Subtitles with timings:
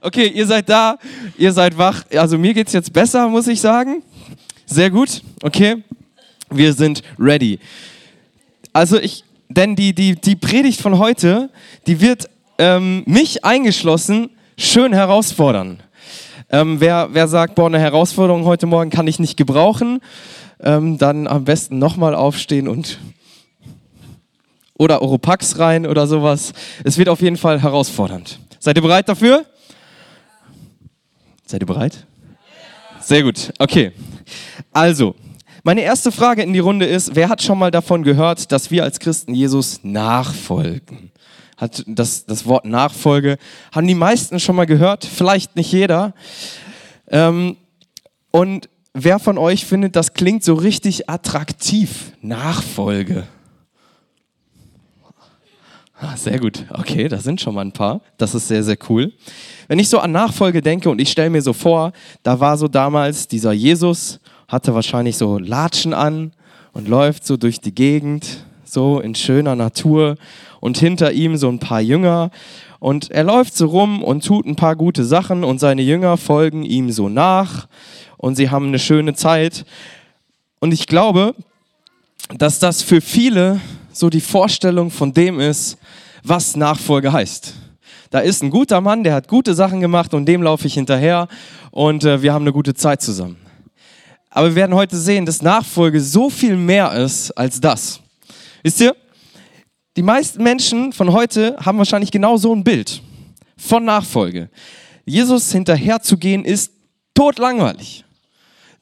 [0.00, 0.98] Okay, ihr seid da,
[1.38, 2.04] ihr seid wach.
[2.14, 4.02] Also mir geht's jetzt besser, muss ich sagen.
[4.66, 5.82] Sehr gut, okay.
[6.50, 7.58] Wir sind ready.
[8.72, 11.50] Also ich, denn die, die, die Predigt von heute,
[11.86, 12.28] die wird
[12.58, 15.80] ähm, mich eingeschlossen schön herausfordern.
[16.50, 20.00] Ähm, wer, wer sagt, boah, eine Herausforderung heute Morgen kann ich nicht gebrauchen,
[20.60, 22.98] ähm, dann am besten nochmal aufstehen und
[24.78, 26.52] oder Oropax rein oder sowas.
[26.84, 28.38] Es wird auf jeden Fall herausfordernd.
[28.58, 29.46] Seid ihr bereit dafür?
[31.46, 32.06] Seid ihr bereit?
[33.00, 33.52] Sehr gut.
[33.60, 33.92] Okay.
[34.72, 35.14] Also,
[35.62, 38.82] meine erste Frage in die Runde ist, wer hat schon mal davon gehört, dass wir
[38.82, 41.12] als Christen Jesus nachfolgen?
[41.56, 43.38] Hat das, das Wort Nachfolge,
[43.72, 46.14] haben die meisten schon mal gehört, vielleicht nicht jeder.
[47.08, 47.56] Ähm,
[48.32, 52.12] und wer von euch findet, das klingt so richtig attraktiv?
[52.20, 53.28] Nachfolge.
[55.98, 56.66] Ah, sehr gut.
[56.70, 58.02] Okay, da sind schon mal ein paar.
[58.18, 59.12] Das ist sehr, sehr cool.
[59.66, 61.92] Wenn ich so an Nachfolge denke und ich stelle mir so vor,
[62.22, 66.32] da war so damals dieser Jesus, hatte wahrscheinlich so Latschen an
[66.72, 70.16] und läuft so durch die Gegend, so in schöner Natur
[70.60, 72.30] und hinter ihm so ein paar Jünger
[72.78, 76.62] und er läuft so rum und tut ein paar gute Sachen und seine Jünger folgen
[76.62, 77.68] ihm so nach
[78.18, 79.64] und sie haben eine schöne Zeit.
[80.60, 81.34] Und ich glaube,
[82.36, 83.60] dass das für viele
[83.92, 85.78] so die Vorstellung von dem ist,
[86.28, 87.54] was Nachfolge heißt
[88.16, 91.28] da ist ein guter Mann, der hat gute Sachen gemacht und dem laufe ich hinterher
[91.70, 93.36] und äh, wir haben eine gute Zeit zusammen.
[94.30, 98.00] Aber wir werden heute sehen, dass Nachfolge so viel mehr ist als das.
[98.62, 98.96] Wisst ihr?
[99.98, 103.02] Die meisten Menschen von heute haben wahrscheinlich genau so ein Bild
[103.58, 104.48] von Nachfolge.
[105.04, 106.72] Jesus hinterherzugehen ist
[107.14, 108.05] totlangweilig.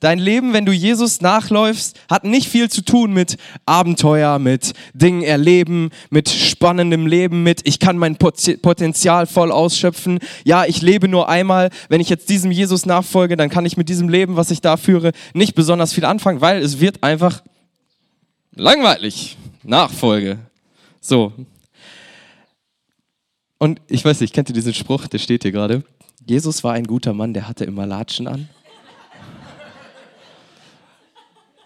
[0.00, 5.22] Dein Leben, wenn du Jesus nachläufst, hat nicht viel zu tun mit Abenteuer, mit Dingen
[5.22, 10.18] erleben, mit spannendem Leben, mit ich kann mein Potenzial voll ausschöpfen.
[10.44, 11.70] Ja, ich lebe nur einmal.
[11.88, 14.76] Wenn ich jetzt diesem Jesus nachfolge, dann kann ich mit diesem Leben, was ich da
[14.76, 17.42] führe, nicht besonders viel anfangen, weil es wird einfach
[18.54, 19.36] langweilig.
[19.62, 20.38] Nachfolge.
[21.00, 21.32] So.
[23.58, 25.82] Und ich weiß nicht, kennt ihr diesen Spruch, der steht hier gerade?
[26.26, 28.48] Jesus war ein guter Mann, der hatte immer Latschen an.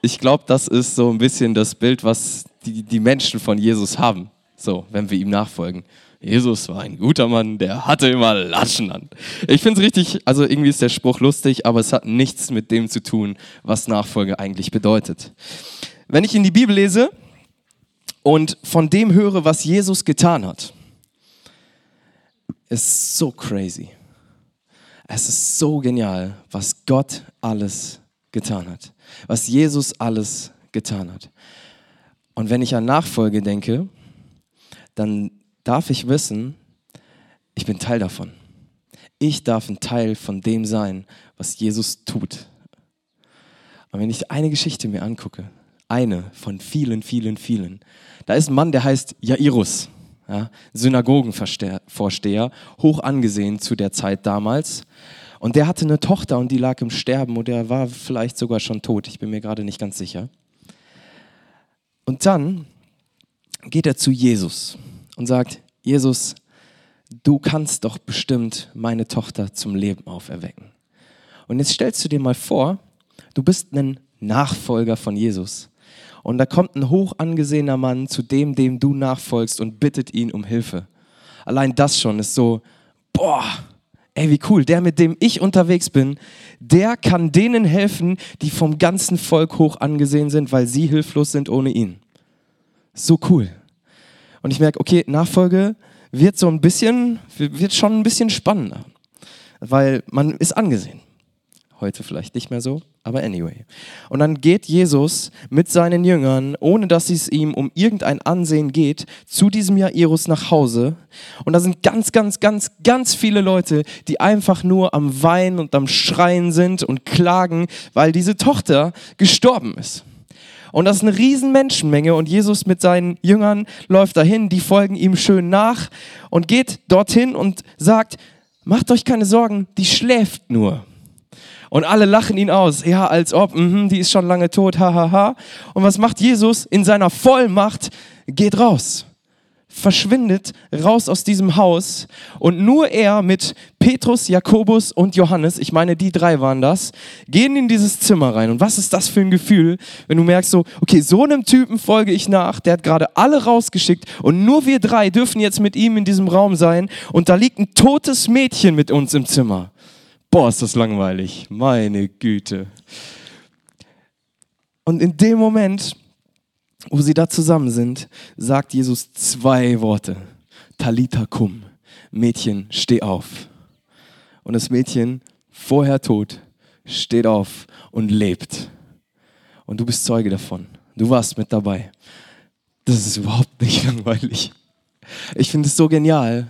[0.02, 3.98] Ich glaube, das ist so ein bisschen das Bild, was die, die Menschen von Jesus
[3.98, 5.84] haben, so, wenn wir ihm nachfolgen.
[6.20, 9.08] Jesus war ein guter Mann, der hatte immer Latschen an.
[9.46, 12.70] Ich finde es richtig, also irgendwie ist der Spruch lustig, aber es hat nichts mit
[12.72, 15.32] dem zu tun, was Nachfolge eigentlich bedeutet.
[16.08, 17.10] Wenn ich in die Bibel lese
[18.24, 20.72] und von dem höre, was Jesus getan hat,
[22.68, 23.90] ist so crazy.
[25.06, 28.00] Es ist so genial, was Gott alles
[28.32, 28.92] getan hat
[29.26, 31.30] was Jesus alles getan hat.
[32.34, 33.88] Und wenn ich an Nachfolge denke,
[34.94, 35.30] dann
[35.64, 36.54] darf ich wissen,
[37.54, 38.32] ich bin Teil davon.
[39.18, 41.04] Ich darf ein Teil von dem sein,
[41.36, 42.46] was Jesus tut.
[43.90, 45.50] Und wenn ich eine Geschichte mir angucke,
[45.88, 47.80] eine von vielen, vielen, vielen,
[48.26, 49.88] da ist ein Mann, der heißt Jairus,
[50.28, 52.50] ja, Synagogenvorsteher,
[52.80, 54.82] hoch angesehen zu der Zeit damals.
[55.40, 58.60] Und der hatte eine Tochter und die lag im Sterben und der war vielleicht sogar
[58.60, 59.06] schon tot.
[59.06, 60.28] Ich bin mir gerade nicht ganz sicher.
[62.04, 62.66] Und dann
[63.62, 64.78] geht er zu Jesus
[65.16, 66.34] und sagt, Jesus,
[67.22, 70.72] du kannst doch bestimmt meine Tochter zum Leben auferwecken.
[71.46, 72.78] Und jetzt stellst du dir mal vor,
[73.34, 75.70] du bist ein Nachfolger von Jesus.
[76.22, 80.32] Und da kommt ein hoch angesehener Mann zu dem, dem du nachfolgst und bittet ihn
[80.32, 80.86] um Hilfe.
[81.44, 82.60] Allein das schon ist so,
[83.12, 83.44] boah,
[84.18, 86.18] ey, wie cool, der, mit dem ich unterwegs bin,
[86.58, 91.48] der kann denen helfen, die vom ganzen Volk hoch angesehen sind, weil sie hilflos sind
[91.48, 92.00] ohne ihn.
[92.94, 93.48] So cool.
[94.42, 95.76] Und ich merke, okay, Nachfolge
[96.10, 98.84] wird so ein bisschen, wird schon ein bisschen spannender,
[99.60, 101.00] weil man ist angesehen.
[101.80, 103.64] Heute vielleicht nicht mehr so, aber anyway.
[104.08, 109.06] Und dann geht Jesus mit seinen Jüngern, ohne dass es ihm um irgendein Ansehen geht,
[109.26, 110.96] zu diesem Jairus nach Hause.
[111.44, 115.72] Und da sind ganz, ganz, ganz, ganz viele Leute, die einfach nur am Weinen und
[115.76, 120.04] am Schreien sind und klagen, weil diese Tochter gestorben ist.
[120.72, 124.96] Und das ist eine riesen Menschenmenge und Jesus mit seinen Jüngern läuft dahin, die folgen
[124.96, 125.90] ihm schön nach
[126.28, 128.16] und geht dorthin und sagt,
[128.64, 130.84] macht euch keine Sorgen, die schläft nur.
[131.70, 132.84] Und alle lachen ihn aus.
[132.84, 135.10] Ja, als ob, mh, die ist schon lange tot, hahaha.
[135.10, 135.34] Ha, ha.
[135.74, 137.90] Und was macht Jesus in seiner Vollmacht?
[138.26, 139.06] Geht raus.
[139.68, 145.94] verschwindet raus aus diesem Haus und nur er mit Petrus, Jakobus und Johannes, ich meine,
[145.94, 146.90] die drei waren das,
[147.28, 148.50] gehen in dieses Zimmer rein.
[148.50, 149.76] Und was ist das für ein Gefühl,
[150.08, 153.44] wenn du merkst so, okay, so einem Typen folge ich nach, der hat gerade alle
[153.44, 157.34] rausgeschickt und nur wir drei dürfen jetzt mit ihm in diesem Raum sein und da
[157.34, 159.70] liegt ein totes Mädchen mit uns im Zimmer.
[160.30, 161.46] Boah, ist das langweilig.
[161.48, 162.66] Meine Güte.
[164.84, 165.96] Und in dem Moment
[166.90, 170.16] wo sie da zusammen sind, sagt Jesus zwei Worte.
[170.78, 171.64] Talita kum.
[172.10, 173.48] Mädchen, steh auf.
[174.42, 175.20] Und das Mädchen,
[175.50, 176.40] vorher tot,
[176.84, 178.70] steht auf und lebt.
[179.66, 180.66] Und du bist Zeuge davon.
[180.96, 181.90] Du warst mit dabei.
[182.84, 184.52] Das ist überhaupt nicht langweilig.
[185.34, 186.48] Ich finde es so genial,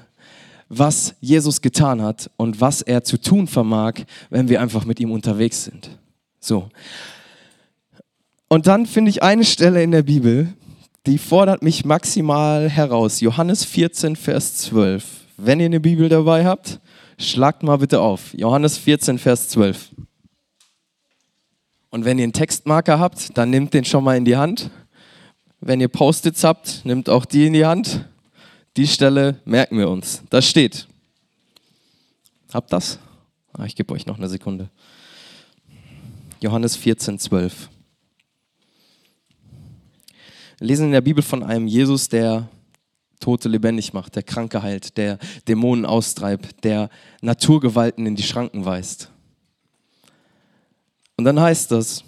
[0.68, 3.94] was Jesus getan hat und was er zu tun vermag,
[4.30, 5.98] wenn wir einfach mit ihm unterwegs sind.
[6.40, 6.68] So.
[8.48, 10.52] Und dann finde ich eine Stelle in der Bibel,
[11.06, 13.20] die fordert mich maximal heraus.
[13.20, 15.04] Johannes 14, Vers 12.
[15.36, 16.80] Wenn ihr eine Bibel dabei habt,
[17.18, 18.34] schlagt mal bitte auf.
[18.34, 19.90] Johannes 14, Vers 12.
[21.90, 24.70] Und wenn ihr einen Textmarker habt, dann nehmt den schon mal in die Hand.
[25.60, 28.04] Wenn ihr Post-its habt, nehmt auch die in die Hand.
[28.78, 30.22] Die Stelle merken wir uns.
[30.30, 30.86] Da steht.
[32.52, 33.00] Habt das?
[33.52, 34.70] Ah, ich gebe euch noch eine Sekunde.
[36.40, 37.70] Johannes 14, 12.
[40.58, 42.48] Wir lesen in der Bibel von einem Jesus, der
[43.18, 46.88] Tote lebendig macht, der Kranke heilt, der Dämonen austreibt, der
[47.20, 49.10] Naturgewalten in die Schranken weist.
[51.16, 52.04] Und dann heißt das,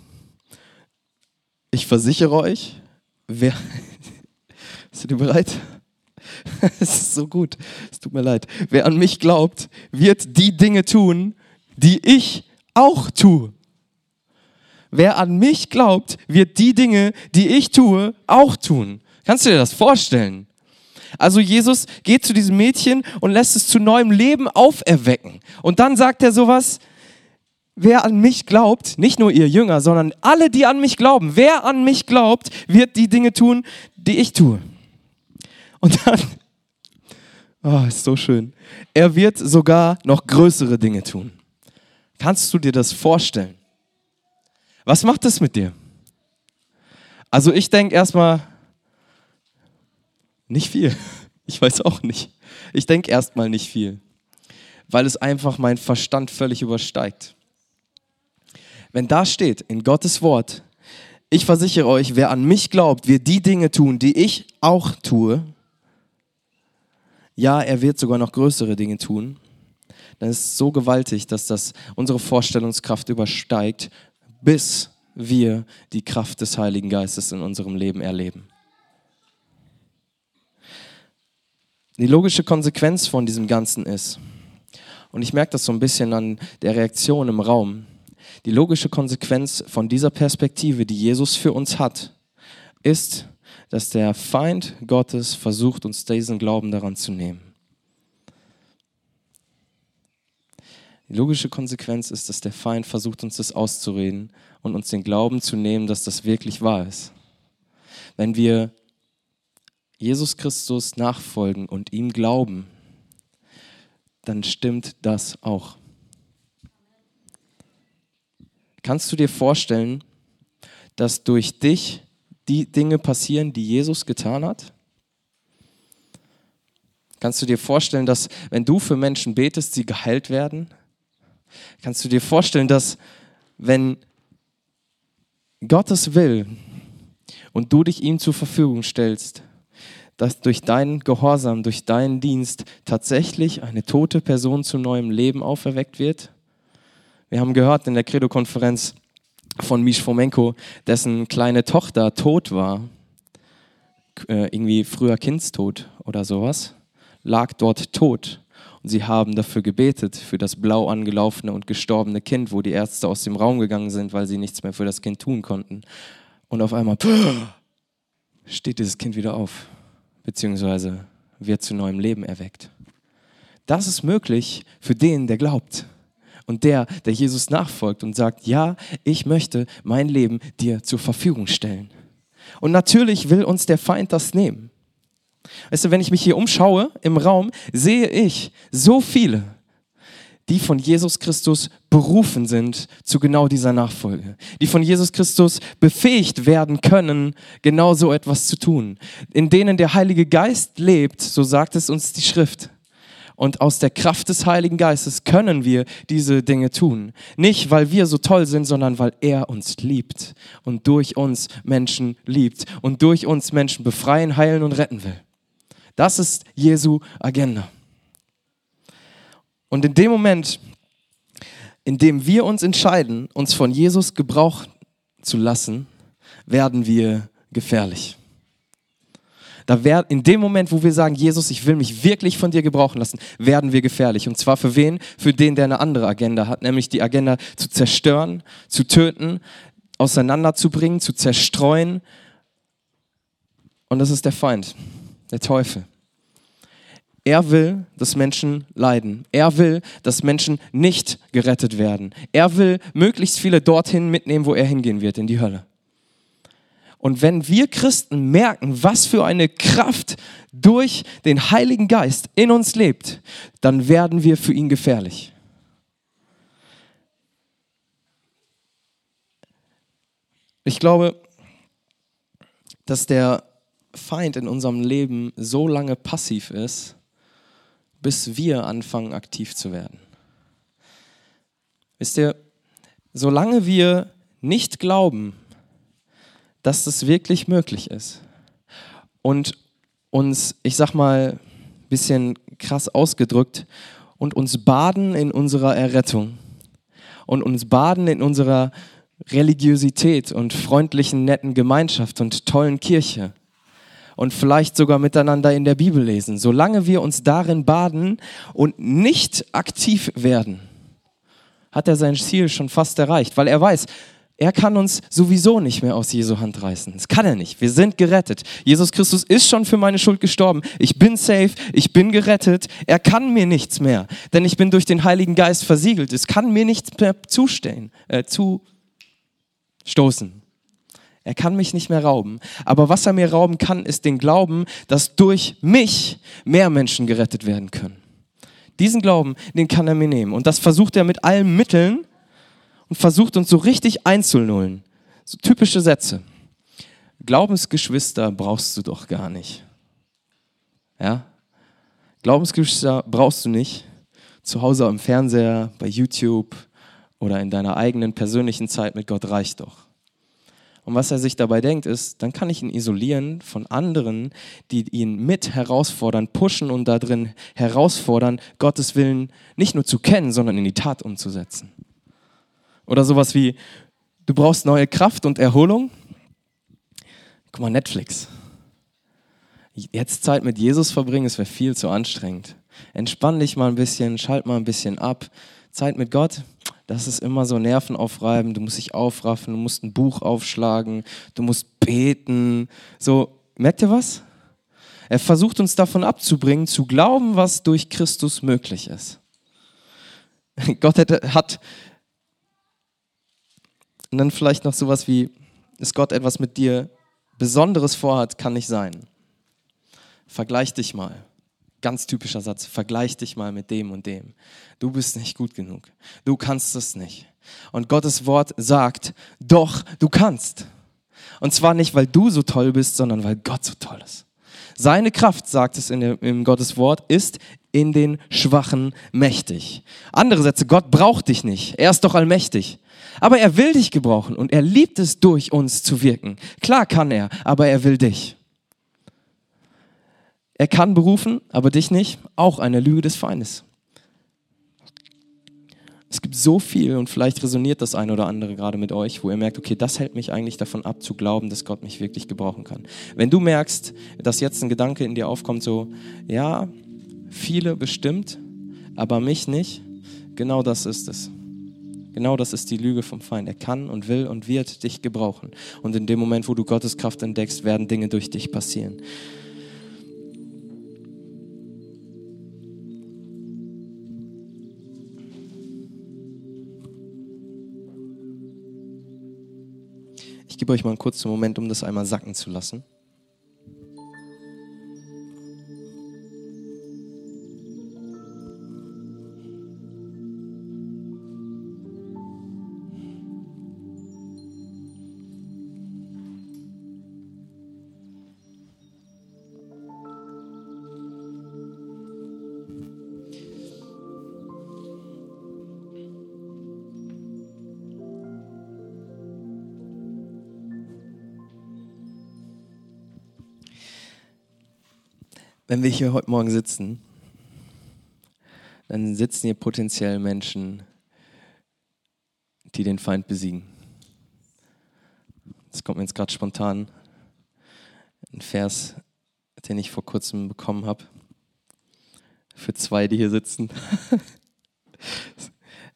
[1.73, 2.81] ich versichere euch,
[3.27, 3.55] wer...
[4.93, 5.59] Seid ihr bereit?
[6.81, 7.57] Es ist so gut,
[7.91, 8.47] es tut mir leid.
[8.69, 11.35] Wer an mich glaubt, wird die Dinge tun,
[11.77, 12.45] die ich
[12.75, 13.53] auch tue.
[14.91, 19.01] Wer an mich glaubt, wird die Dinge, die ich tue, auch tun.
[19.25, 20.47] Kannst du dir das vorstellen?
[21.19, 25.41] Also Jesus geht zu diesem Mädchen und lässt es zu neuem Leben auferwecken.
[25.63, 26.79] Und dann sagt er sowas,
[27.77, 31.65] wer an mich glaubt, nicht nur ihr Jünger, sondern alle, die an mich glauben, wer
[31.65, 33.65] an mich glaubt, wird die Dinge tun,
[33.97, 34.61] die ich tue.
[35.81, 36.21] Und dann,
[37.63, 38.53] oh, ist so schön,
[38.95, 41.33] er wird sogar noch größere Dinge tun.
[42.19, 43.57] Kannst du dir das vorstellen?
[44.85, 45.73] Was macht das mit dir?
[47.31, 48.47] Also ich denke erstmal,
[50.49, 50.95] nicht viel.
[51.47, 52.31] Ich weiß auch nicht.
[52.73, 53.99] Ich denke erstmal nicht viel,
[54.87, 57.35] weil es einfach meinen Verstand völlig übersteigt.
[58.93, 60.63] Wenn da steht in Gottes Wort,
[61.29, 65.43] ich versichere euch, wer an mich glaubt, wird die Dinge tun, die ich auch tue.
[67.41, 69.39] Ja, er wird sogar noch größere Dinge tun.
[70.19, 73.91] Dann ist es so gewaltig, dass das unsere Vorstellungskraft übersteigt
[74.43, 78.45] bis wir die Kraft des Heiligen Geistes in unserem Leben erleben.
[81.99, 84.19] Die logische Konsequenz von diesem Ganzen ist,
[85.13, 87.87] und ich merke das so ein bisschen an der Reaktion im Raum,
[88.47, 92.15] die logische Konsequenz von dieser Perspektive, die Jesus für uns hat,
[92.83, 93.27] ist,
[93.69, 97.41] dass der Feind Gottes versucht, uns diesen Glauben daran zu nehmen.
[101.09, 104.33] Die logische Konsequenz ist, dass der Feind versucht, uns das auszureden
[104.63, 107.13] und uns den Glauben zu nehmen, dass das wirklich wahr ist.
[108.17, 108.71] Wenn wir
[109.99, 112.67] Jesus Christus nachfolgen und ihm glauben,
[114.25, 115.77] dann stimmt das auch.
[118.83, 120.05] Kannst du dir vorstellen,
[120.97, 122.03] dass durch dich
[122.51, 124.73] die Dinge passieren, die Jesus getan hat?
[127.21, 130.69] Kannst du dir vorstellen, dass wenn du für Menschen betest, sie geheilt werden?
[131.81, 132.99] Kannst du dir vorstellen, dass
[133.57, 133.99] wenn
[135.67, 136.47] Gottes will
[137.53, 139.43] und du dich ihm zur Verfügung stellst,
[140.17, 146.01] dass durch deinen Gehorsam, durch deinen Dienst tatsächlich eine tote Person zu neuem Leben auferweckt
[146.01, 146.33] wird?
[147.29, 148.95] Wir haben gehört in der Credo-Konferenz
[149.63, 150.55] von Misch Fomenko,
[150.87, 152.83] dessen kleine Tochter tot war,
[154.29, 156.75] äh, irgendwie früher Kindstod oder sowas,
[157.23, 158.41] lag dort tot.
[158.83, 163.09] Und sie haben dafür gebetet, für das blau angelaufene und gestorbene Kind, wo die Ärzte
[163.09, 165.83] aus dem Raum gegangen sind, weil sie nichts mehr für das Kind tun konnten.
[166.49, 166.97] Und auf einmal
[168.47, 169.67] steht dieses Kind wieder auf,
[170.25, 171.05] beziehungsweise
[171.39, 172.71] wird zu neuem Leben erweckt.
[173.67, 175.87] Das ist möglich für den, der glaubt.
[176.51, 181.47] Und der, der Jesus nachfolgt und sagt, ja, ich möchte mein Leben dir zur Verfügung
[181.47, 181.91] stellen.
[182.61, 184.71] Und natürlich will uns der Feind das nehmen.
[185.71, 189.45] Weißt du, wenn ich mich hier umschaue im Raum, sehe ich so viele,
[190.49, 196.47] die von Jesus Christus berufen sind zu genau dieser Nachfolge, die von Jesus Christus befähigt
[196.47, 198.99] werden können, genau so etwas zu tun,
[199.33, 202.71] in denen der Heilige Geist lebt, so sagt es uns die Schrift.
[203.41, 207.15] Und aus der Kraft des Heiligen Geistes können wir diese Dinge tun.
[207.39, 212.19] Nicht, weil wir so toll sind, sondern weil er uns liebt und durch uns Menschen
[212.27, 215.19] liebt und durch uns Menschen befreien, heilen und retten will.
[215.97, 217.67] Das ist Jesu Agenda.
[219.71, 220.61] Und in dem Moment,
[221.85, 224.71] in dem wir uns entscheiden, uns von Jesus gebrauchen
[225.23, 225.87] zu lassen,
[226.45, 228.19] werden wir gefährlich.
[229.71, 232.61] Da wär, in dem Moment, wo wir sagen, Jesus, ich will mich wirklich von dir
[232.61, 234.27] gebrauchen lassen, werden wir gefährlich.
[234.27, 234.99] Und zwar für wen?
[235.17, 239.39] Für den, der eine andere Agenda hat, nämlich die Agenda zu zerstören, zu töten,
[239.97, 242.01] auseinanderzubringen, zu zerstreuen.
[243.89, 244.75] Und das ist der Feind,
[245.31, 245.85] der Teufel.
[247.23, 249.25] Er will, dass Menschen leiden.
[249.31, 252.13] Er will, dass Menschen nicht gerettet werden.
[252.33, 255.65] Er will möglichst viele dorthin mitnehmen, wo er hingehen wird, in die Hölle.
[257.01, 260.17] Und wenn wir Christen merken, was für eine Kraft
[260.53, 263.23] durch den Heiligen Geist in uns lebt,
[263.63, 265.33] dann werden wir für ihn gefährlich.
[270.65, 271.21] Ich glaube,
[272.85, 273.45] dass der
[273.95, 276.97] Feind in unserem Leben so lange passiv ist,
[278.03, 279.99] bis wir anfangen aktiv zu werden.
[281.99, 282.37] Wisst ihr,
[283.15, 285.35] solange wir nicht glauben,
[286.63, 288.21] dass das wirklich möglich ist.
[289.23, 289.53] Und
[290.11, 293.67] uns, ich sag mal, ein bisschen krass ausgedrückt,
[294.21, 296.39] und uns baden in unserer Errettung.
[297.27, 298.71] Und uns baden in unserer
[299.31, 303.33] Religiosität und freundlichen, netten Gemeinschaft und tollen Kirche.
[304.17, 306.37] Und vielleicht sogar miteinander in der Bibel lesen.
[306.37, 308.19] Solange wir uns darin baden
[308.53, 310.61] und nicht aktiv werden,
[311.73, 313.87] hat er sein Ziel schon fast erreicht, weil er weiß,
[314.41, 316.95] er kann uns sowieso nicht mehr aus Jesu Hand reißen.
[316.95, 317.61] Das kann er nicht.
[317.61, 318.43] Wir sind gerettet.
[318.65, 320.63] Jesus Christus ist schon für meine Schuld gestorben.
[320.79, 321.51] Ich bin safe.
[321.75, 322.69] Ich bin gerettet.
[322.87, 326.15] Er kann mir nichts mehr, denn ich bin durch den Heiligen Geist versiegelt.
[326.15, 328.25] Es kann mir nichts mehr zustehen, äh,
[329.85, 330.41] zustoßen.
[331.23, 332.41] Er kann mich nicht mehr rauben.
[332.65, 337.45] Aber was er mir rauben kann, ist den Glauben, dass durch mich mehr Menschen gerettet
[337.45, 337.99] werden können.
[338.79, 340.33] Diesen Glauben, den kann er mir nehmen.
[340.33, 342.07] Und das versucht er mit allen Mitteln
[342.91, 344.83] und versucht uns so richtig einzunullen.
[345.25, 346.23] So typische Sätze.
[347.25, 349.65] Glaubensgeschwister brauchst du doch gar nicht.
[350.99, 351.25] Ja?
[352.23, 353.85] Glaubensgeschwister brauchst du nicht.
[354.43, 356.57] Zu Hause am Fernseher, bei YouTube
[357.21, 359.87] oder in deiner eigenen persönlichen Zeit mit Gott reicht doch.
[360.85, 364.33] Und was er sich dabei denkt, ist, dann kann ich ihn isolieren von anderen,
[364.73, 370.59] die ihn mit herausfordern, pushen und darin herausfordern, Gottes Willen nicht nur zu kennen, sondern
[370.59, 371.71] in die Tat umzusetzen.
[372.91, 373.55] Oder sowas wie,
[374.27, 375.93] du brauchst neue Kraft und Erholung.
[377.53, 378.27] Guck mal, Netflix.
[379.75, 382.57] Jetzt Zeit mit Jesus verbringen, es wäre viel zu anstrengend.
[382.93, 385.31] Entspann dich mal ein bisschen, schalt mal ein bisschen ab.
[385.71, 386.43] Zeit mit Gott,
[386.89, 388.57] das ist immer so nervenaufreibend.
[388.57, 391.05] Du musst dich aufraffen, du musst ein Buch aufschlagen,
[391.35, 392.69] du musst beten.
[392.99, 394.25] So, merkt ihr was?
[395.09, 399.21] Er versucht uns davon abzubringen, zu glauben, was durch Christus möglich ist.
[400.81, 401.61] Gott hätte, hat,
[404.11, 405.31] und dann vielleicht noch sowas wie,
[405.79, 406.91] ist Gott etwas mit dir
[407.39, 409.07] Besonderes vorhat, kann nicht sein.
[410.27, 411.25] Vergleich dich mal.
[411.81, 414.35] Ganz typischer Satz, vergleich dich mal mit dem und dem.
[414.79, 415.91] Du bist nicht gut genug.
[416.27, 417.27] Du kannst es nicht.
[417.73, 420.67] Und Gottes Wort sagt, doch, du kannst.
[421.41, 424.27] Und zwar nicht, weil du so toll bist, sondern weil Gott so toll ist.
[424.81, 427.39] Seine Kraft, sagt es in dem, im Gottes Wort, ist
[427.71, 429.83] in den Schwachen mächtig.
[430.11, 431.75] Andere Sätze, Gott braucht dich nicht.
[431.79, 432.79] Er ist doch allmächtig.
[433.21, 436.37] Aber er will dich gebrauchen und er liebt es, durch uns zu wirken.
[436.63, 438.37] Klar kann er, aber er will dich.
[440.55, 442.19] Er kann berufen, aber dich nicht.
[442.35, 443.65] Auch eine Lüge des Feindes.
[446.13, 449.31] Es gibt so viel und vielleicht resoniert das eine oder andere gerade mit euch, wo
[449.31, 452.27] ihr merkt, okay, das hält mich eigentlich davon ab zu glauben, dass Gott mich wirklich
[452.27, 452.83] gebrauchen kann.
[453.15, 455.93] Wenn du merkst, dass jetzt ein Gedanke in dir aufkommt, so,
[456.27, 456.69] ja,
[457.29, 458.39] viele bestimmt,
[458.97, 459.83] aber mich nicht,
[460.35, 461.31] genau das ist es.
[462.13, 463.47] Genau das ist die Lüge vom Feind.
[463.47, 465.53] Er kann und will und wird dich gebrauchen.
[465.81, 469.01] Und in dem Moment, wo du Gottes Kraft entdeckst, werden Dinge durch dich passieren.
[480.71, 482.85] Gebe euch mal einen kurzen Moment, um das einmal sacken zu lassen.
[515.71, 517.01] Wenn wir hier heute Morgen sitzen,
[518.89, 520.83] dann sitzen hier potenziell Menschen,
[522.75, 523.63] die den Feind besiegen.
[525.71, 526.91] Das kommt mir jetzt gerade spontan.
[528.33, 528.97] Ein Vers,
[529.69, 531.05] den ich vor kurzem bekommen habe.
[532.57, 533.71] Für zwei, die hier sitzen.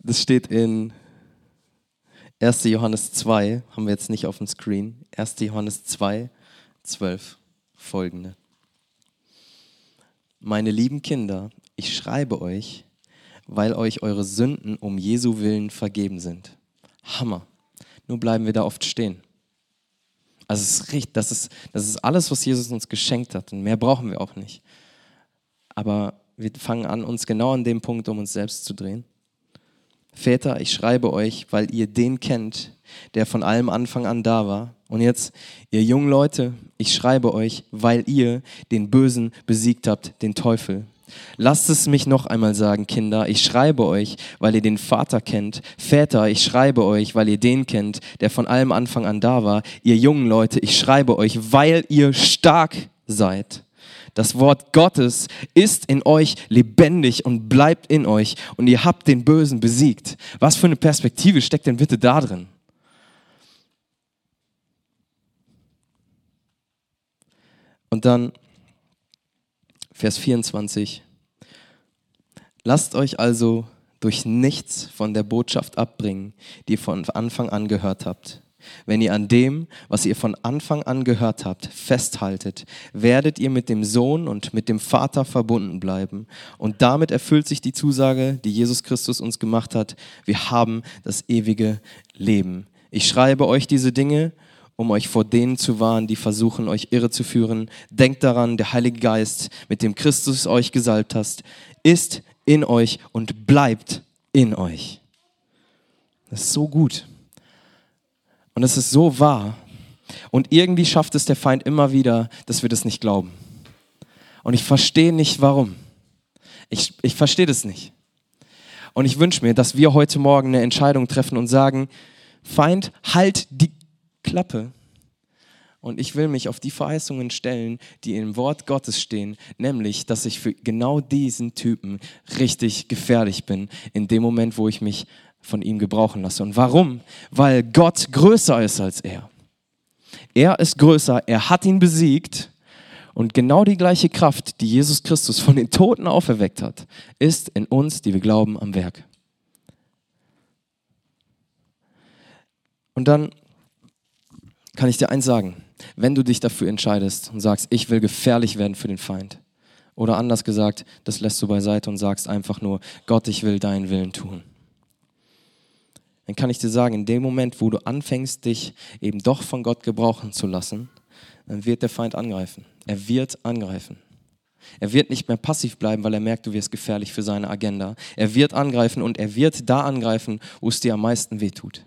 [0.06, 0.92] Das steht in
[2.38, 2.64] 1.
[2.64, 5.06] Johannes 2, haben wir jetzt nicht auf dem Screen.
[5.16, 5.36] 1.
[5.40, 6.28] Johannes 2,
[6.82, 7.38] 12
[7.74, 8.36] folgende.
[10.46, 12.84] Meine lieben Kinder, ich schreibe euch,
[13.46, 16.58] weil euch eure Sünden um Jesu willen vergeben sind.
[17.02, 17.46] Hammer.
[18.08, 19.22] Nur bleiben wir da oft stehen.
[20.46, 23.54] Also es ist richtig, das ist, das ist alles, was Jesus uns geschenkt hat.
[23.54, 24.62] Und mehr brauchen wir auch nicht.
[25.70, 29.06] Aber wir fangen an, uns genau an dem Punkt um uns selbst zu drehen.
[30.14, 32.72] Väter, ich schreibe euch, weil ihr den kennt,
[33.14, 34.74] der von allem Anfang an da war.
[34.88, 35.32] Und jetzt,
[35.70, 40.84] ihr jungen Leute, ich schreibe euch, weil ihr den Bösen besiegt habt, den Teufel.
[41.36, 45.62] Lasst es mich noch einmal sagen, Kinder, ich schreibe euch, weil ihr den Vater kennt.
[45.78, 49.62] Väter, ich schreibe euch, weil ihr den kennt, der von allem Anfang an da war.
[49.82, 53.63] Ihr jungen Leute, ich schreibe euch, weil ihr stark seid.
[54.14, 59.24] Das Wort Gottes ist in euch lebendig und bleibt in euch und ihr habt den
[59.24, 60.16] Bösen besiegt.
[60.38, 62.46] Was für eine Perspektive steckt denn bitte da drin?
[67.90, 68.32] Und dann
[69.92, 71.02] Vers 24.
[72.64, 73.66] Lasst euch also
[74.00, 76.34] durch nichts von der Botschaft abbringen,
[76.68, 78.43] die ihr von Anfang an gehört habt.
[78.86, 83.68] Wenn ihr an dem, was ihr von Anfang an gehört habt, festhaltet, werdet ihr mit
[83.68, 86.26] dem Sohn und mit dem Vater verbunden bleiben.
[86.58, 89.96] Und damit erfüllt sich die Zusage, die Jesus Christus uns gemacht hat.
[90.24, 91.80] Wir haben das ewige
[92.14, 92.66] Leben.
[92.90, 94.32] Ich schreibe euch diese Dinge,
[94.76, 97.70] um euch vor denen zu warnen, die versuchen, euch irre zu führen.
[97.90, 101.42] Denkt daran, der Heilige Geist, mit dem Christus euch gesalbt hast,
[101.82, 104.02] ist in euch und bleibt
[104.32, 105.00] in euch.
[106.30, 107.06] Das ist so gut.
[108.54, 109.56] Und es ist so wahr.
[110.30, 113.32] Und irgendwie schafft es der Feind immer wieder, dass wir das nicht glauben.
[114.42, 115.74] Und ich verstehe nicht, warum.
[116.68, 117.92] Ich, ich verstehe das nicht.
[118.92, 121.88] Und ich wünsche mir, dass wir heute Morgen eine Entscheidung treffen und sagen,
[122.42, 123.72] Feind, halt die
[124.22, 124.70] Klappe.
[125.80, 130.24] Und ich will mich auf die Verheißungen stellen, die im Wort Gottes stehen, nämlich, dass
[130.24, 132.00] ich für genau diesen Typen
[132.38, 135.06] richtig gefährlich bin, in dem Moment, wo ich mich
[135.44, 136.42] von ihm gebrauchen lasse.
[136.42, 137.00] Und warum?
[137.30, 139.30] Weil Gott größer ist als er.
[140.32, 142.50] Er ist größer, er hat ihn besiegt
[143.14, 146.86] und genau die gleiche Kraft, die Jesus Christus von den Toten auferweckt hat,
[147.18, 149.04] ist in uns, die wir glauben, am Werk.
[152.94, 153.30] Und dann
[154.76, 155.62] kann ich dir eins sagen,
[155.96, 159.38] wenn du dich dafür entscheidest und sagst, ich will gefährlich werden für den Feind,
[159.96, 163.90] oder anders gesagt, das lässt du beiseite und sagst einfach nur, Gott, ich will deinen
[163.90, 164.42] Willen tun.
[166.26, 169.62] Dann kann ich dir sagen, in dem Moment, wo du anfängst, dich eben doch von
[169.62, 170.88] Gott gebrauchen zu lassen,
[171.46, 172.64] dann wird der Feind angreifen.
[172.86, 173.98] Er wird angreifen.
[174.80, 177.96] Er wird nicht mehr passiv bleiben, weil er merkt, du wirst gefährlich für seine Agenda.
[178.16, 181.84] Er wird angreifen und er wird da angreifen, wo es dir am meisten wehtut.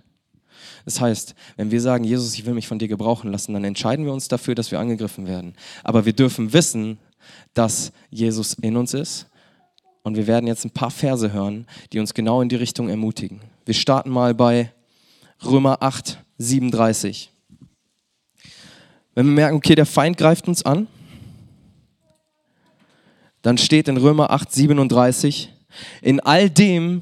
[0.86, 4.06] Das heißt, wenn wir sagen, Jesus, ich will mich von dir gebrauchen lassen, dann entscheiden
[4.06, 5.54] wir uns dafür, dass wir angegriffen werden.
[5.84, 6.97] Aber wir dürfen wissen,
[7.54, 9.28] dass Jesus in uns ist.
[10.08, 13.41] Und wir werden jetzt ein paar Verse hören, die uns genau in die Richtung ermutigen.
[13.65, 14.72] Wir starten mal bei
[15.43, 17.30] Römer 8, 37.
[19.15, 20.88] Wenn wir merken, okay, der Feind greift uns an,
[23.41, 25.52] dann steht in Römer 8, 37,
[26.02, 27.02] in all dem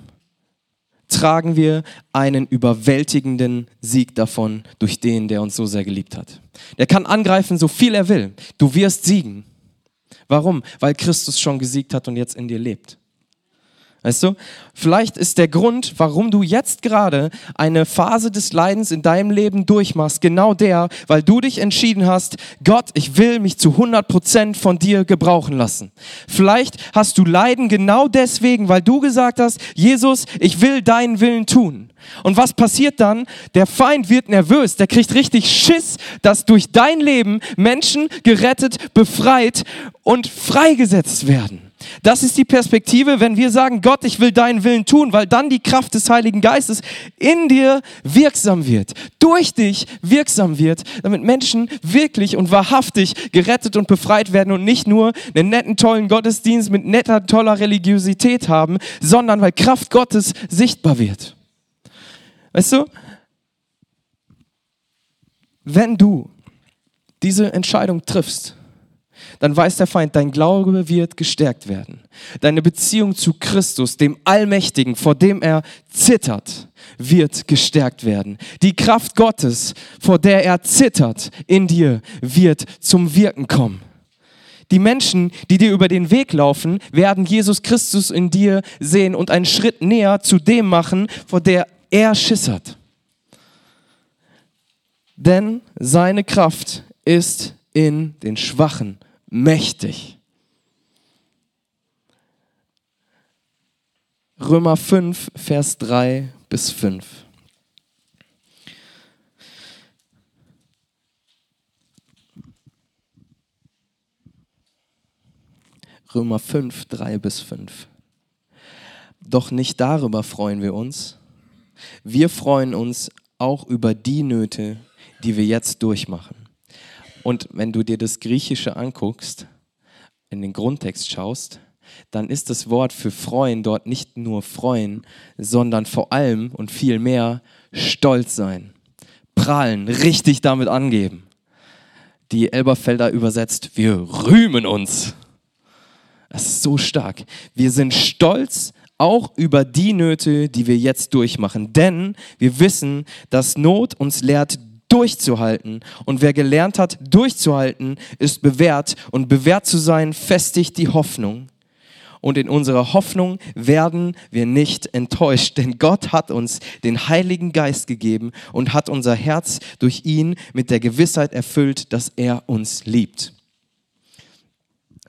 [1.08, 6.42] tragen wir einen überwältigenden Sieg davon durch den, der uns so sehr geliebt hat.
[6.80, 8.34] Der kann angreifen, so viel er will.
[8.58, 9.46] Du wirst siegen.
[10.28, 10.64] Warum?
[10.80, 12.98] Weil Christus schon gesiegt hat und jetzt in dir lebt.
[14.06, 14.36] Weißt du?
[14.76, 19.66] Vielleicht ist der Grund, warum du jetzt gerade eine Phase des Leidens in deinem Leben
[19.66, 24.58] durchmachst, genau der, weil du dich entschieden hast, Gott, ich will mich zu 100 Prozent
[24.58, 25.92] von dir gebrauchen lassen.
[26.28, 31.48] Vielleicht hast du Leiden genau deswegen, weil du gesagt hast, Jesus, ich will deinen Willen
[31.48, 31.90] tun.
[32.22, 33.26] Und was passiert dann?
[33.56, 39.64] Der Feind wird nervös, der kriegt richtig Schiss, dass durch dein Leben Menschen gerettet, befreit
[40.04, 41.65] und freigesetzt werden.
[42.04, 45.50] Das ist die Perspektive, wenn wir sagen, Gott, ich will deinen Willen tun, weil dann
[45.50, 46.82] die Kraft des Heiligen Geistes
[47.18, 53.88] in dir wirksam wird, durch dich wirksam wird, damit Menschen wirklich und wahrhaftig gerettet und
[53.88, 59.42] befreit werden und nicht nur einen netten, tollen Gottesdienst mit netter, toller Religiosität haben, sondern
[59.42, 61.36] weil Kraft Gottes sichtbar wird.
[62.54, 62.86] Weißt du,
[65.66, 66.30] wenn du
[67.22, 68.56] diese Entscheidung triffst,
[69.40, 72.02] dann weiß der Feind, dein Glaube wird gestärkt werden.
[72.42, 76.68] Deine Beziehung zu Christus, dem Allmächtigen, vor dem er zittert,
[76.98, 78.38] wird gestärkt werden.
[78.62, 83.82] Die Kraft Gottes, vor der er zittert, in dir wird zum Wirken kommen.
[84.72, 89.30] Die Menschen, die dir über den Weg laufen, werden Jesus Christus in dir sehen und
[89.30, 92.78] einen Schritt näher zu dem machen, vor der er schissert.
[95.16, 98.98] Denn seine Kraft ist in den Schwachen
[99.36, 100.18] mächtig.
[104.40, 107.26] Römer 5, Vers 3 bis 5.
[116.14, 117.88] Römer 5, 3 bis 5.
[119.20, 121.18] Doch nicht darüber freuen wir uns.
[122.06, 124.78] Wir freuen uns auch über die Nöte,
[125.24, 126.45] die wir jetzt durchmachen.
[127.26, 129.48] Und wenn du dir das Griechische anguckst,
[130.30, 131.60] in den Grundtext schaust,
[132.12, 137.00] dann ist das Wort für freuen dort nicht nur freuen, sondern vor allem und viel
[137.00, 137.42] mehr
[137.74, 138.76] stolz sein,
[139.34, 141.24] prahlen, richtig damit angeben.
[142.32, 143.96] Die Elberfelder übersetzt, wir
[144.28, 145.16] rühmen uns.
[146.30, 147.24] Das ist so stark.
[147.56, 153.58] Wir sind stolz auch über die Nöte, die wir jetzt durchmachen, denn wir wissen, dass
[153.58, 154.60] Not uns lehrt,
[154.90, 155.82] durchzuhalten.
[156.06, 158.96] Und wer gelernt hat, durchzuhalten, ist bewährt.
[159.12, 161.48] Und bewährt zu sein, festigt die Hoffnung.
[162.26, 167.86] Und in unserer Hoffnung werden wir nicht enttäuscht, denn Gott hat uns den Heiligen Geist
[167.86, 173.34] gegeben und hat unser Herz durch ihn mit der Gewissheit erfüllt, dass er uns liebt.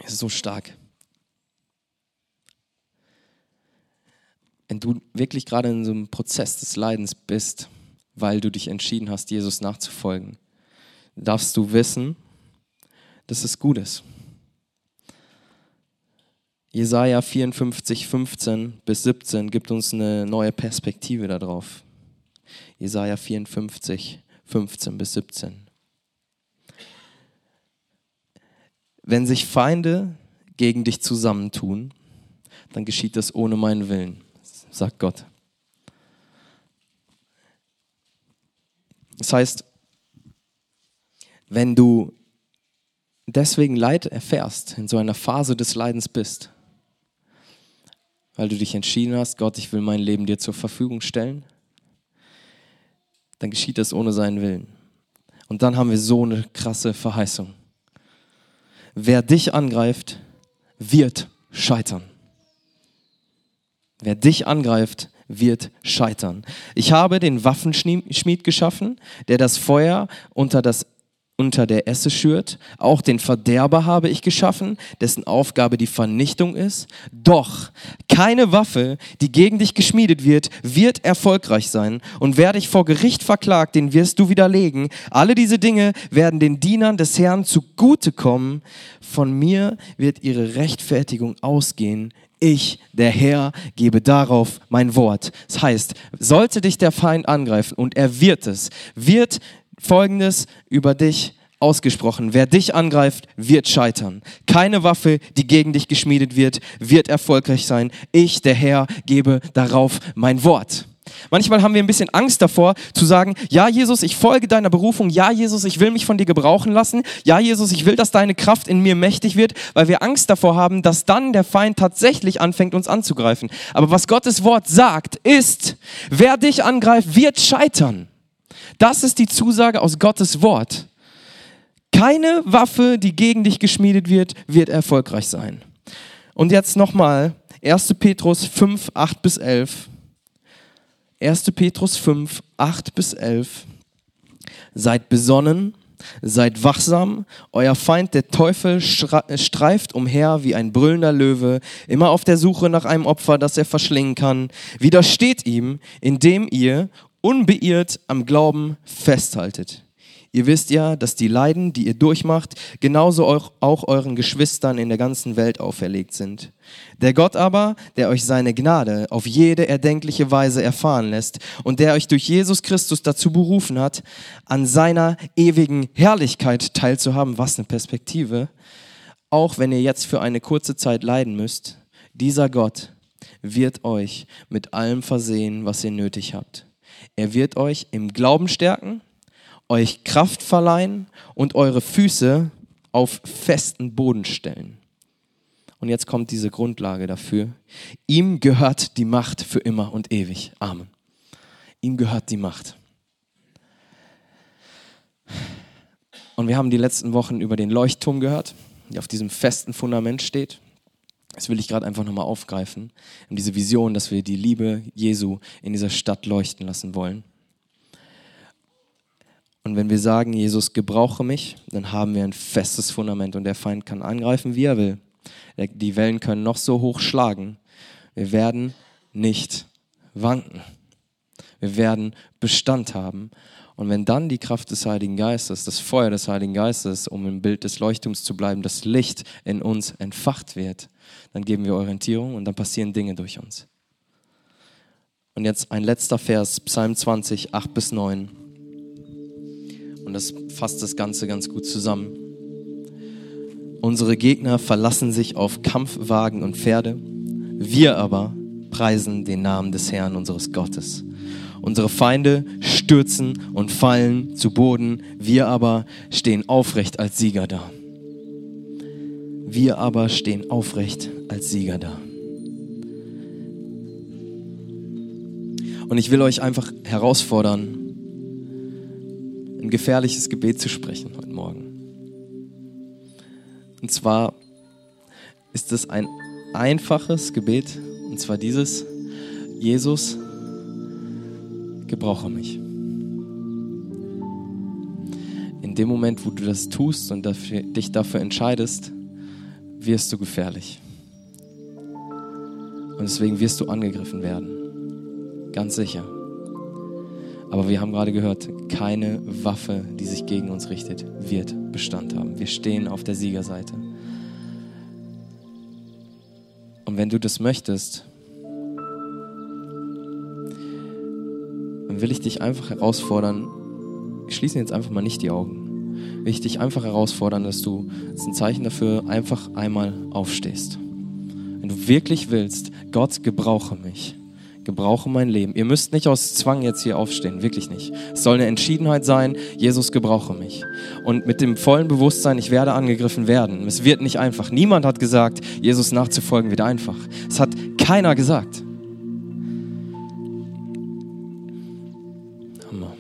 [0.06, 0.76] So stark.
[4.68, 7.70] Wenn du wirklich gerade in so einem Prozess des Leidens bist,
[8.16, 10.38] weil du dich entschieden hast, Jesus nachzufolgen,
[11.14, 12.16] darfst du wissen,
[13.26, 14.02] dass es gut ist.
[16.70, 21.82] Jesaja 54, 15 bis 17 gibt uns eine neue Perspektive darauf.
[22.78, 25.66] Jesaja 54, 15 bis 17.
[29.02, 30.16] Wenn sich Feinde
[30.56, 31.94] gegen dich zusammentun,
[32.72, 34.20] dann geschieht das ohne meinen Willen,
[34.70, 35.24] sagt Gott.
[39.18, 39.64] Das heißt,
[41.48, 42.12] wenn du
[43.26, 46.50] deswegen Leid erfährst, in so einer Phase des Leidens bist,
[48.34, 51.44] weil du dich entschieden hast, Gott, ich will mein Leben dir zur Verfügung stellen,
[53.38, 54.68] dann geschieht das ohne seinen Willen.
[55.48, 57.54] Und dann haben wir so eine krasse Verheißung.
[58.94, 60.18] Wer dich angreift,
[60.78, 62.02] wird scheitern.
[64.00, 66.44] Wer dich angreift, wird scheitern.
[66.74, 70.86] Ich habe den Waffenschmied geschaffen, der das Feuer unter das
[71.36, 72.58] unter der Esse schürt.
[72.78, 76.88] Auch den Verderber habe ich geschaffen, dessen Aufgabe die Vernichtung ist.
[77.12, 77.70] Doch
[78.08, 82.00] keine Waffe, die gegen dich geschmiedet wird, wird erfolgreich sein.
[82.20, 84.88] Und wer dich vor Gericht verklagt, den wirst du widerlegen.
[85.10, 88.62] Alle diese Dinge werden den Dienern des Herrn zugutekommen.
[89.02, 95.32] Von mir wird ihre Rechtfertigung ausgehen ich, der Herr, gebe darauf mein Wort.
[95.48, 99.38] Das heißt, sollte dich der Feind angreifen und er wird es, wird
[99.78, 102.34] Folgendes über dich ausgesprochen.
[102.34, 104.22] Wer dich angreift, wird scheitern.
[104.46, 107.90] Keine Waffe, die gegen dich geschmiedet wird, wird erfolgreich sein.
[108.12, 110.86] Ich, der Herr, gebe darauf mein Wort.
[111.30, 115.10] Manchmal haben wir ein bisschen Angst davor zu sagen, ja Jesus, ich folge deiner Berufung,
[115.10, 118.34] ja Jesus, ich will mich von dir gebrauchen lassen, ja Jesus, ich will, dass deine
[118.34, 122.40] Kraft in mir mächtig wird, weil wir Angst davor haben, dass dann der Feind tatsächlich
[122.40, 123.50] anfängt, uns anzugreifen.
[123.74, 125.76] Aber was Gottes Wort sagt, ist,
[126.10, 128.08] wer dich angreift, wird scheitern.
[128.78, 130.86] Das ist die Zusage aus Gottes Wort.
[131.92, 135.62] Keine Waffe, die gegen dich geschmiedet wird, wird erfolgreich sein.
[136.34, 137.34] Und jetzt nochmal
[137.64, 137.94] 1.
[137.94, 139.88] Petrus 5, 8 bis 11.
[141.18, 141.50] 1.
[141.52, 143.64] Petrus 5, 8 bis 11.
[144.74, 145.74] Seid besonnen,
[146.20, 152.36] seid wachsam, euer Feind, der Teufel, streift umher wie ein brüllender Löwe, immer auf der
[152.36, 154.50] Suche nach einem Opfer, das er verschlingen kann.
[154.78, 156.90] Widersteht ihm, indem ihr
[157.22, 159.84] unbeirrt am Glauben festhaltet.
[160.32, 164.98] Ihr wisst ja, dass die Leiden, die ihr durchmacht, genauso auch euren Geschwistern in der
[164.98, 166.52] ganzen Welt auferlegt sind.
[167.00, 171.94] Der Gott aber, der euch seine Gnade auf jede erdenkliche Weise erfahren lässt und der
[171.94, 174.02] euch durch Jesus Christus dazu berufen hat,
[174.44, 178.48] an seiner ewigen Herrlichkeit teilzuhaben, was eine Perspektive,
[179.30, 181.78] auch wenn ihr jetzt für eine kurze Zeit leiden müsst,
[182.14, 182.92] dieser Gott
[183.42, 186.66] wird euch mit allem versehen, was ihr nötig habt.
[187.16, 189.02] Er wird euch im Glauben stärken
[189.68, 192.50] euch Kraft verleihen und eure Füße
[192.92, 194.78] auf festen Boden stellen.
[195.78, 197.48] Und jetzt kommt diese Grundlage dafür.
[198.06, 200.52] Ihm gehört die Macht für immer und ewig.
[200.58, 200.88] Amen.
[201.80, 202.76] Ihm gehört die Macht.
[206.34, 208.54] Und wir haben die letzten Wochen über den Leuchtturm gehört,
[208.88, 210.60] der auf diesem festen Fundament steht.
[211.34, 212.92] Das will ich gerade einfach nochmal aufgreifen.
[213.28, 217.24] Und diese Vision, dass wir die Liebe Jesu in dieser Stadt leuchten lassen wollen.
[219.64, 223.54] Und wenn wir sagen, Jesus, gebrauche mich, dann haben wir ein festes Fundament und der
[223.54, 224.98] Feind kann angreifen, wie er will.
[225.56, 227.58] Die Wellen können noch so hoch schlagen.
[228.14, 228.74] Wir werden
[229.12, 229.66] nicht
[230.14, 230.62] wanken.
[231.60, 233.30] Wir werden Bestand haben.
[233.76, 237.42] Und wenn dann die Kraft des Heiligen Geistes, das Feuer des Heiligen Geistes, um im
[237.42, 240.88] Bild des Leuchtturms zu bleiben, das Licht in uns entfacht wird,
[241.34, 243.68] dann geben wir Orientierung und dann passieren Dinge durch uns.
[245.34, 248.30] Und jetzt ein letzter Vers, Psalm 20, 8 bis 9.
[250.06, 252.25] Und das fasst das Ganze ganz gut zusammen.
[253.80, 256.98] Unsere Gegner verlassen sich auf Kampfwagen und Pferde.
[257.58, 258.34] Wir aber
[258.70, 261.04] preisen den Namen des Herrn unseres Gottes.
[261.62, 265.02] Unsere Feinde stürzen und fallen zu Boden.
[265.18, 267.70] Wir aber stehen aufrecht als Sieger da.
[269.46, 271.98] Wir aber stehen aufrecht als Sieger da.
[275.88, 277.78] Und ich will euch einfach herausfordern,
[279.60, 281.65] ein gefährliches Gebet zu sprechen heute Morgen.
[283.86, 284.34] Und zwar
[285.52, 286.08] ist es ein
[286.52, 287.78] einfaches Gebet,
[288.10, 288.84] und zwar dieses,
[289.60, 290.18] Jesus,
[291.86, 292.56] gebrauche mich.
[295.62, 298.90] In dem Moment, wo du das tust und dafür, dich dafür entscheidest,
[299.78, 300.80] wirst du gefährlich.
[302.98, 305.52] Und deswegen wirst du angegriffen werden.
[305.52, 306.04] Ganz sicher.
[307.52, 312.38] Aber wir haben gerade gehört, keine Waffe, die sich gegen uns richtet, wird Bestand haben.
[312.38, 313.74] Wir stehen auf der Siegerseite.
[316.86, 318.06] Und wenn du das möchtest,
[321.86, 323.46] dann will ich dich einfach herausfordern,
[324.28, 326.24] schließen jetzt einfach mal nicht die Augen.
[326.24, 330.78] Will ich dich einfach herausfordern, dass du, das ist ein Zeichen dafür, einfach einmal aufstehst.
[330.78, 334.16] Wenn du wirklich willst, Gott gebrauche mich
[334.66, 335.54] gebrauche mein Leben.
[335.54, 337.92] Ihr müsst nicht aus Zwang jetzt hier aufstehen, wirklich nicht.
[338.12, 340.64] Es soll eine Entschiedenheit sein, Jesus gebrauche mich.
[341.04, 343.66] Und mit dem vollen Bewusstsein, ich werde angegriffen werden.
[343.66, 344.50] Es wird nicht einfach.
[344.50, 346.96] Niemand hat gesagt, Jesus nachzufolgen wird einfach.
[347.30, 348.62] Es hat keiner gesagt.
[352.70, 352.92] Hammer.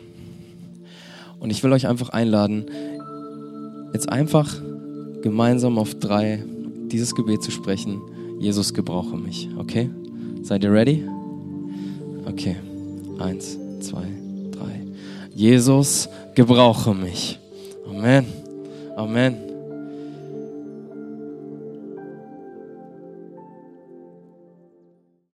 [1.40, 2.66] Und ich will euch einfach einladen,
[3.92, 4.54] jetzt einfach
[5.20, 6.44] gemeinsam auf drei
[6.92, 8.00] dieses Gebet zu sprechen.
[8.38, 9.90] Jesus gebrauche mich, okay?
[10.42, 11.02] Seid ihr ready?
[12.26, 12.56] Okay,
[13.18, 14.06] eins, zwei,
[14.50, 14.82] drei.
[15.34, 17.38] Jesus, gebrauche mich.
[17.88, 18.26] Amen.
[18.96, 19.45] Amen.